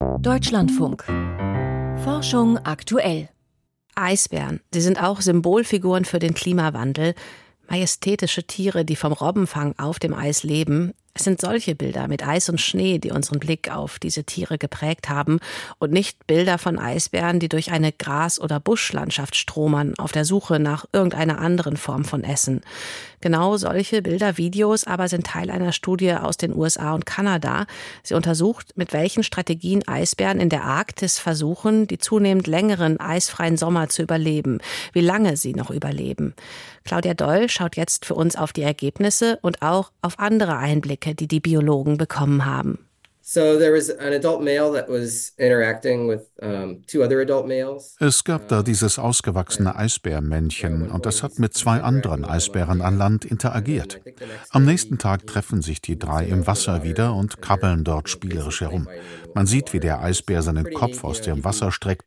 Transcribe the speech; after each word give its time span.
Deutschlandfunk. 0.00 1.04
Forschung 2.04 2.56
aktuell. 2.58 3.28
Eisbären, 3.94 4.60
sie 4.72 4.80
sind 4.80 5.02
auch 5.02 5.20
Symbolfiguren 5.20 6.06
für 6.06 6.18
den 6.18 6.32
Klimawandel. 6.32 7.14
Majestätische 7.68 8.46
Tiere, 8.46 8.86
die 8.86 8.96
vom 8.96 9.12
Robbenfang 9.12 9.74
auf 9.78 9.98
dem 9.98 10.14
Eis 10.14 10.42
leben, 10.42 10.94
es 11.20 11.24
sind 11.24 11.42
solche 11.42 11.74
Bilder 11.74 12.08
mit 12.08 12.26
Eis 12.26 12.48
und 12.48 12.62
Schnee, 12.62 12.98
die 12.98 13.10
unseren 13.10 13.40
Blick 13.40 13.70
auf 13.70 13.98
diese 13.98 14.24
Tiere 14.24 14.56
geprägt 14.56 15.10
haben 15.10 15.38
und 15.78 15.92
nicht 15.92 16.26
Bilder 16.26 16.56
von 16.56 16.78
Eisbären, 16.78 17.40
die 17.40 17.50
durch 17.50 17.72
eine 17.72 17.92
Gras- 17.92 18.40
oder 18.40 18.58
Buschlandschaft 18.58 19.36
stromern, 19.36 19.92
auf 19.98 20.12
der 20.12 20.24
Suche 20.24 20.58
nach 20.58 20.86
irgendeiner 20.94 21.38
anderen 21.38 21.76
Form 21.76 22.06
von 22.06 22.24
Essen. 22.24 22.62
Genau 23.20 23.58
solche 23.58 24.00
Bilder, 24.00 24.38
Videos 24.38 24.84
aber 24.84 25.08
sind 25.08 25.26
Teil 25.26 25.50
einer 25.50 25.72
Studie 25.72 26.14
aus 26.14 26.38
den 26.38 26.56
USA 26.56 26.94
und 26.94 27.04
Kanada. 27.04 27.66
Sie 28.02 28.14
untersucht, 28.14 28.72
mit 28.76 28.94
welchen 28.94 29.22
Strategien 29.22 29.86
Eisbären 29.86 30.40
in 30.40 30.48
der 30.48 30.64
Arktis 30.64 31.18
versuchen, 31.18 31.86
die 31.86 31.98
zunehmend 31.98 32.46
längeren 32.46 32.98
eisfreien 32.98 33.58
Sommer 33.58 33.90
zu 33.90 34.00
überleben, 34.00 34.58
wie 34.94 35.02
lange 35.02 35.36
sie 35.36 35.52
noch 35.52 35.70
überleben. 35.70 36.34
Claudia 36.84 37.12
Doll 37.12 37.50
schaut 37.50 37.76
jetzt 37.76 38.06
für 38.06 38.14
uns 38.14 38.36
auf 38.36 38.54
die 38.54 38.62
Ergebnisse 38.62 39.38
und 39.42 39.60
auch 39.60 39.92
auf 40.00 40.18
andere 40.18 40.56
Einblicke 40.56 41.09
Die 41.14 41.28
die 41.28 41.40
Biologen 41.40 41.96
bekommen 41.96 42.44
haben. 42.44 42.89
Es 48.00 48.24
gab 48.24 48.48
da 48.48 48.62
dieses 48.62 48.98
ausgewachsene 48.98 49.76
Eisbärmännchen 49.76 50.90
und 50.90 51.06
das 51.06 51.22
hat 51.22 51.38
mit 51.38 51.54
zwei 51.54 51.80
anderen 51.80 52.24
Eisbären 52.24 52.80
an 52.80 52.96
Land 52.96 53.24
interagiert. 53.24 54.00
Am 54.50 54.64
nächsten 54.64 54.98
Tag 54.98 55.26
treffen 55.26 55.62
sich 55.62 55.80
die 55.80 55.98
drei 55.98 56.24
im 56.24 56.46
Wasser 56.46 56.82
wieder 56.82 57.14
und 57.14 57.40
krabbeln 57.42 57.84
dort 57.84 58.08
spielerisch 58.08 58.62
herum. 58.62 58.88
Man 59.34 59.46
sieht, 59.46 59.72
wie 59.72 59.80
der 59.80 60.00
Eisbär 60.02 60.42
seinen 60.42 60.72
Kopf 60.72 61.04
aus 61.04 61.20
dem 61.20 61.44
Wasser 61.44 61.70
streckt 61.72 62.04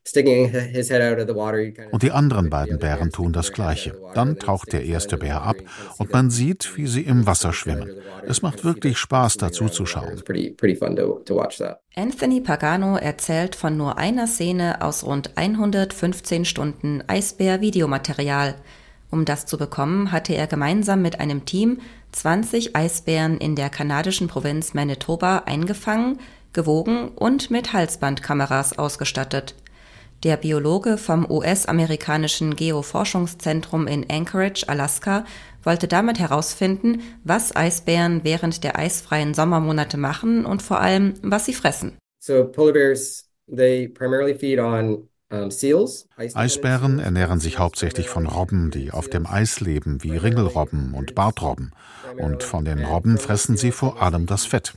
und 1.91 2.03
die 2.03 2.11
anderen 2.11 2.49
beiden 2.49 2.79
Bären 2.79 3.11
tun 3.11 3.33
das 3.33 3.51
gleiche. 3.53 3.95
Dann 4.13 4.39
taucht 4.39 4.73
der 4.73 4.83
erste 4.83 5.17
Bär 5.17 5.43
ab 5.43 5.57
und 5.97 6.11
man 6.11 6.29
sieht, 6.29 6.75
wie 6.75 6.87
sie 6.87 7.01
im 7.01 7.25
Wasser 7.25 7.53
schwimmen. 7.53 7.91
Es 8.25 8.41
macht 8.41 8.65
wirklich 8.65 8.97
Spaß, 8.97 9.37
dazu 9.37 9.69
zu 9.69 9.85
schauen 9.85 10.21
to, 11.19 11.35
watch 11.35 11.57
that. 11.57 11.81
Anthony 11.95 12.41
Pagano 12.41 12.97
erzählt 12.97 13.55
von 13.55 13.77
nur 13.77 13.97
einer 13.97 14.27
Szene 14.27 14.81
aus 14.81 15.03
rund 15.03 15.37
115 15.37 16.45
Stunden 16.45 17.03
Eisbär-Videomaterial. 17.07 18.55
Um 19.11 19.25
das 19.25 19.45
zu 19.45 19.57
bekommen, 19.57 20.11
hatte 20.11 20.33
er 20.33 20.47
gemeinsam 20.47 21.01
mit 21.01 21.19
einem 21.19 21.45
Team 21.45 21.79
20 22.13 22.75
Eisbären 22.75 23.37
in 23.37 23.55
der 23.55 23.69
kanadischen 23.69 24.27
Provinz 24.27 24.73
Manitoba 24.73 25.43
eingefangen, 25.45 26.19
gewogen 26.51 27.09
und 27.09 27.51
mit 27.51 27.73
Halsbandkameras 27.73 28.77
ausgestattet. 28.79 29.55
Der 30.23 30.37
Biologe 30.37 30.97
vom 30.97 31.29
US-amerikanischen 31.29 32.55
Geoforschungszentrum 32.55 33.87
in 33.87 34.09
Anchorage, 34.09 34.63
Alaska, 34.67 35.25
wollte 35.63 35.89
damit 35.89 36.17
herausfinden, 36.17 37.01
was 37.25 37.53
Eisbären 37.55 38.21
während 38.23 38.63
der 38.63 38.79
eisfreien 38.79 39.33
Sommermonate 39.33 39.97
machen 39.97 40.45
und 40.45 40.61
vor 40.61 40.79
allem, 40.79 41.15
was 41.21 41.45
sie 41.45 41.53
fressen. 41.53 41.97
So 42.19 42.45
polar 42.45 42.71
bears, 42.71 43.29
they 43.53 43.89
primarily 43.89 44.33
feed 44.33 44.59
on 44.59 45.09
Eisbären 46.35 46.99
ernähren 46.99 47.39
sich 47.39 47.57
hauptsächlich 47.57 48.07
von 48.07 48.27
Robben, 48.27 48.69
die 48.69 48.91
auf 48.91 49.09
dem 49.09 49.25
Eis 49.25 49.61
leben, 49.61 50.03
wie 50.03 50.15
Ringelrobben 50.15 50.93
und 50.93 51.15
Bartrobben. 51.15 51.71
Und 52.19 52.43
von 52.43 52.65
den 52.65 52.85
Robben 52.85 53.17
fressen 53.17 53.57
sie 53.57 53.71
vor 53.71 53.99
allem 53.99 54.27
das 54.27 54.45
Fett. 54.45 54.73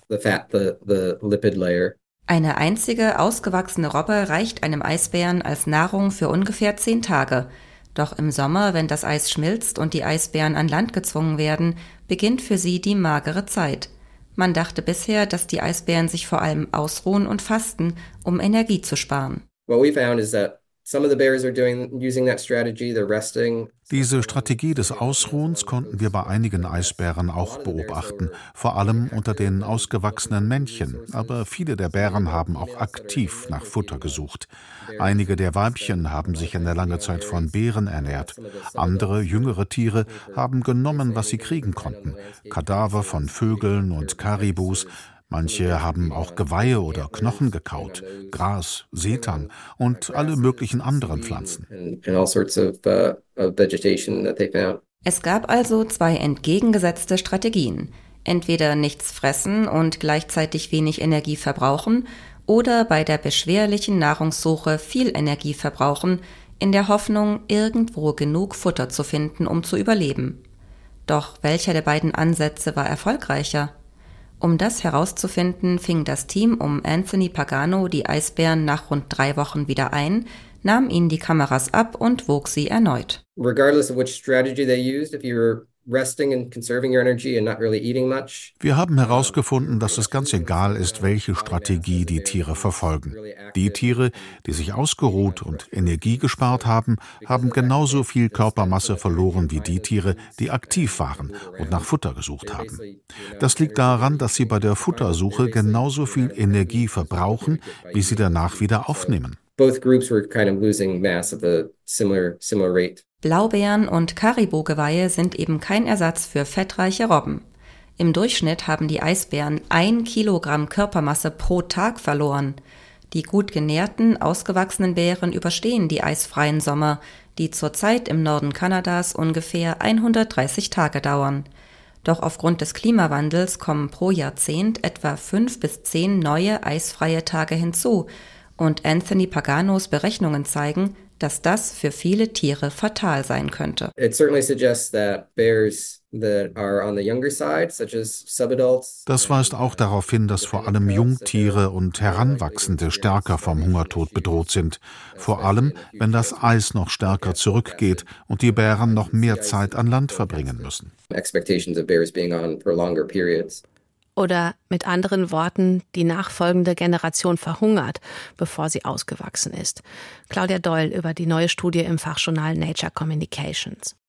Eine 2.28 2.56
einzige 2.56 3.20
ausgewachsene 3.20 3.86
Robbe 3.86 4.28
reicht 4.28 4.64
einem 4.64 4.82
Eisbären 4.82 5.42
als 5.42 5.68
Nahrung 5.68 6.10
für 6.10 6.28
ungefähr 6.28 6.76
zehn 6.76 7.00
Tage. 7.00 7.48
Doch 7.94 8.18
im 8.18 8.32
Sommer, 8.32 8.74
wenn 8.74 8.88
das 8.88 9.04
Eis 9.04 9.30
schmilzt 9.30 9.78
und 9.78 9.94
die 9.94 10.02
Eisbären 10.02 10.56
an 10.56 10.66
Land 10.66 10.92
gezwungen 10.92 11.38
werden, 11.38 11.76
beginnt 12.08 12.42
für 12.42 12.58
sie 12.58 12.80
die 12.80 12.96
magere 12.96 13.46
Zeit. 13.46 13.90
Man 14.34 14.54
dachte 14.54 14.82
bisher, 14.82 15.24
dass 15.24 15.46
die 15.46 15.62
Eisbären 15.62 16.08
sich 16.08 16.26
vor 16.26 16.42
allem 16.42 16.68
ausruhen 16.72 17.28
und 17.28 17.42
fasten, 17.42 17.94
um 18.24 18.40
Energie 18.40 18.82
zu 18.82 18.96
sparen. 18.96 19.44
What 19.66 19.80
we 19.80 19.92
found 19.92 20.20
is 20.20 20.32
that 20.32 20.60
diese 23.90 24.22
Strategie 24.22 24.74
des 24.74 24.92
Ausruhens 24.92 25.66
konnten 25.66 25.98
wir 25.98 26.10
bei 26.10 26.24
einigen 26.24 26.64
Eisbären 26.64 27.28
auch 27.28 27.58
beobachten, 27.58 28.30
vor 28.54 28.76
allem 28.76 29.08
unter 29.12 29.34
den 29.34 29.64
ausgewachsenen 29.64 30.46
Männchen. 30.46 30.96
Aber 31.12 31.44
viele 31.44 31.76
der 31.76 31.88
Bären 31.88 32.30
haben 32.30 32.56
auch 32.56 32.76
aktiv 32.76 33.48
nach 33.48 33.64
Futter 33.64 33.98
gesucht. 33.98 34.46
Einige 35.00 35.34
der 35.34 35.56
Weibchen 35.56 36.12
haben 36.12 36.36
sich 36.36 36.54
in 36.54 36.64
der 36.64 36.76
lange 36.76 37.00
Zeit 37.00 37.24
von 37.24 37.50
Beeren 37.50 37.88
ernährt. 37.88 38.36
Andere, 38.74 39.22
jüngere 39.22 39.68
Tiere 39.68 40.06
haben 40.36 40.62
genommen, 40.62 41.16
was 41.16 41.28
sie 41.28 41.38
kriegen 41.38 41.74
konnten. 41.74 42.14
Kadaver 42.48 43.02
von 43.02 43.28
Vögeln 43.28 43.90
und 43.90 44.18
Karibus, 44.18 44.86
Manche 45.28 45.82
haben 45.82 46.12
auch 46.12 46.36
Geweihe 46.36 46.80
oder 46.80 47.08
Knochen 47.10 47.50
gekaut, 47.50 48.04
Gras, 48.30 48.84
Seetang 48.92 49.50
und 49.76 50.14
alle 50.14 50.36
möglichen 50.36 50.80
anderen 50.80 51.22
Pflanzen. 51.22 51.66
Uh, 52.06 53.50
es 55.04 55.22
gab 55.22 55.50
also 55.50 55.84
zwei 55.84 56.16
entgegengesetzte 56.16 57.18
Strategien. 57.18 57.92
Entweder 58.22 58.74
nichts 58.74 59.12
fressen 59.12 59.68
und 59.68 60.00
gleichzeitig 60.00 60.72
wenig 60.72 61.00
Energie 61.00 61.36
verbrauchen 61.36 62.08
oder 62.46 62.84
bei 62.84 63.04
der 63.04 63.18
beschwerlichen 63.18 63.98
Nahrungssuche 63.98 64.78
viel 64.78 65.16
Energie 65.16 65.54
verbrauchen, 65.54 66.20
in 66.58 66.72
der 66.72 66.88
Hoffnung, 66.88 67.40
irgendwo 67.48 68.14
genug 68.14 68.54
Futter 68.54 68.88
zu 68.88 69.04
finden, 69.04 69.46
um 69.46 69.62
zu 69.62 69.76
überleben. 69.76 70.42
Doch 71.06 71.38
welcher 71.42 71.72
der 71.72 71.82
beiden 71.82 72.14
Ansätze 72.14 72.74
war 72.74 72.86
erfolgreicher? 72.86 73.72
Um 74.46 74.58
das 74.58 74.84
herauszufinden, 74.84 75.80
fing 75.80 76.04
das 76.04 76.28
Team 76.28 76.58
um 76.58 76.80
Anthony 76.84 77.28
Pagano 77.28 77.88
die 77.88 78.06
Eisbären 78.06 78.64
nach 78.64 78.92
rund 78.92 79.06
drei 79.08 79.36
Wochen 79.36 79.66
wieder 79.66 79.92
ein, 79.92 80.26
nahm 80.62 80.88
ihnen 80.88 81.08
die 81.08 81.18
Kameras 81.18 81.74
ab 81.74 81.96
und 81.96 82.28
wog 82.28 82.46
sie 82.46 82.68
erneut. 82.68 83.24
Regardless 83.36 83.90
of 83.90 83.96
which 83.96 84.14
strategy 84.14 84.64
they 84.64 84.78
used, 84.80 85.14
if 85.14 85.24
you 85.24 85.62
wir 88.60 88.76
haben 88.76 88.98
herausgefunden, 88.98 89.78
dass 89.78 89.98
es 89.98 90.10
ganz 90.10 90.32
egal 90.32 90.74
ist, 90.74 91.00
welche 91.00 91.36
Strategie 91.36 92.04
die 92.04 92.24
Tiere 92.24 92.56
verfolgen. 92.56 93.14
Die 93.54 93.70
Tiere, 93.70 94.10
die 94.46 94.52
sich 94.52 94.72
ausgeruht 94.72 95.42
und 95.42 95.68
Energie 95.70 96.18
gespart 96.18 96.66
haben, 96.66 96.96
haben 97.24 97.50
genauso 97.50 98.02
viel 98.02 98.30
Körpermasse 98.30 98.96
verloren 98.96 99.52
wie 99.52 99.60
die 99.60 99.78
Tiere, 99.78 100.16
die 100.40 100.50
aktiv 100.50 100.98
waren 100.98 101.32
und 101.58 101.70
nach 101.70 101.84
Futter 101.84 102.14
gesucht 102.14 102.52
haben. 102.52 102.98
Das 103.38 103.58
liegt 103.60 103.78
daran, 103.78 104.18
dass 104.18 104.34
sie 104.34 104.44
bei 104.44 104.58
der 104.58 104.74
Futtersuche 104.74 105.50
genauso 105.50 106.06
viel 106.06 106.32
Energie 106.34 106.88
verbrauchen, 106.88 107.60
wie 107.92 108.02
sie 108.02 108.16
danach 108.16 108.58
wieder 108.60 108.88
aufnehmen. 108.88 109.36
Both 109.56 109.80
groups 109.80 110.10
were 110.10 110.22
kind 110.22 110.50
of 110.50 110.60
losing 110.60 111.00
mass 111.00 111.32
at 111.32 111.42
a 111.42 111.70
similar, 111.84 112.36
similar 112.40 112.74
rate. 112.74 113.02
Blaubeeren 113.22 113.88
und 113.88 114.14
Karibo-Geweihe 114.14 115.08
sind 115.08 115.34
eben 115.34 115.60
kein 115.60 115.86
Ersatz 115.86 116.26
für 116.26 116.44
fettreiche 116.44 117.06
Robben. 117.06 117.42
Im 117.96 118.12
Durchschnitt 118.12 118.66
haben 118.66 118.88
die 118.88 119.00
Eisbären 119.00 119.62
ein 119.70 120.04
Kilogramm 120.04 120.68
Körpermasse 120.68 121.30
pro 121.30 121.62
Tag 121.62 121.98
verloren. 121.98 122.54
Die 123.14 123.22
gut 123.22 123.52
genährten, 123.52 124.20
ausgewachsenen 124.20 124.94
Bären 124.94 125.32
überstehen 125.32 125.88
die 125.88 126.02
eisfreien 126.02 126.60
Sommer, 126.60 127.00
die 127.38 127.50
zurzeit 127.50 128.08
im 128.08 128.22
Norden 128.22 128.52
Kanadas 128.52 129.14
ungefähr 129.14 129.80
130 129.80 130.68
Tage 130.68 131.00
dauern. 131.00 131.44
Doch 132.04 132.20
aufgrund 132.20 132.60
des 132.60 132.74
Klimawandels 132.74 133.58
kommen 133.58 133.90
pro 133.90 134.10
Jahrzehnt 134.10 134.84
etwa 134.84 135.16
fünf 135.16 135.58
bis 135.58 135.82
zehn 135.82 136.18
neue 136.18 136.62
eisfreie 136.62 137.24
Tage 137.24 137.54
hinzu, 137.54 138.06
und 138.56 138.84
Anthony 138.84 139.26
Paganos 139.26 139.88
Berechnungen 139.88 140.44
zeigen, 140.44 140.96
dass 141.18 141.40
das 141.40 141.72
für 141.72 141.90
viele 141.92 142.32
Tiere 142.32 142.70
fatal 142.70 143.24
sein 143.24 143.50
könnte. 143.50 143.90
Das 149.06 149.30
weist 149.30 149.54
auch 149.54 149.74
darauf 149.74 150.10
hin, 150.10 150.28
dass 150.28 150.44
vor 150.44 150.66
allem 150.66 150.90
Jungtiere 150.90 151.70
und 151.70 152.00
Heranwachsende 152.00 152.90
stärker 152.90 153.38
vom 153.38 153.64
Hungertod 153.64 154.12
bedroht 154.12 154.50
sind. 154.50 154.80
Vor 155.16 155.44
allem, 155.44 155.72
wenn 155.92 156.12
das 156.12 156.34
Eis 156.42 156.74
noch 156.74 156.90
stärker 156.90 157.34
zurückgeht 157.34 158.04
und 158.26 158.42
die 158.42 158.52
Bären 158.52 158.94
noch 158.94 159.12
mehr 159.12 159.40
Zeit 159.40 159.74
an 159.74 159.86
Land 159.86 160.12
verbringen 160.12 160.58
müssen. 160.62 160.92
Oder 164.16 164.54
mit 164.70 164.86
anderen 164.86 165.30
Worten, 165.30 165.82
die 165.94 166.04
nachfolgende 166.04 166.74
Generation 166.74 167.36
verhungert, 167.36 168.00
bevor 168.36 168.70
sie 168.70 168.84
ausgewachsen 168.84 169.52
ist. 169.52 169.82
Claudia 170.28 170.58
Doyle 170.58 170.96
über 170.96 171.14
die 171.14 171.26
neue 171.26 171.48
Studie 171.48 171.80
im 171.80 171.98
Fachjournal 171.98 172.54
Nature 172.54 172.90
Communications. 172.90 173.96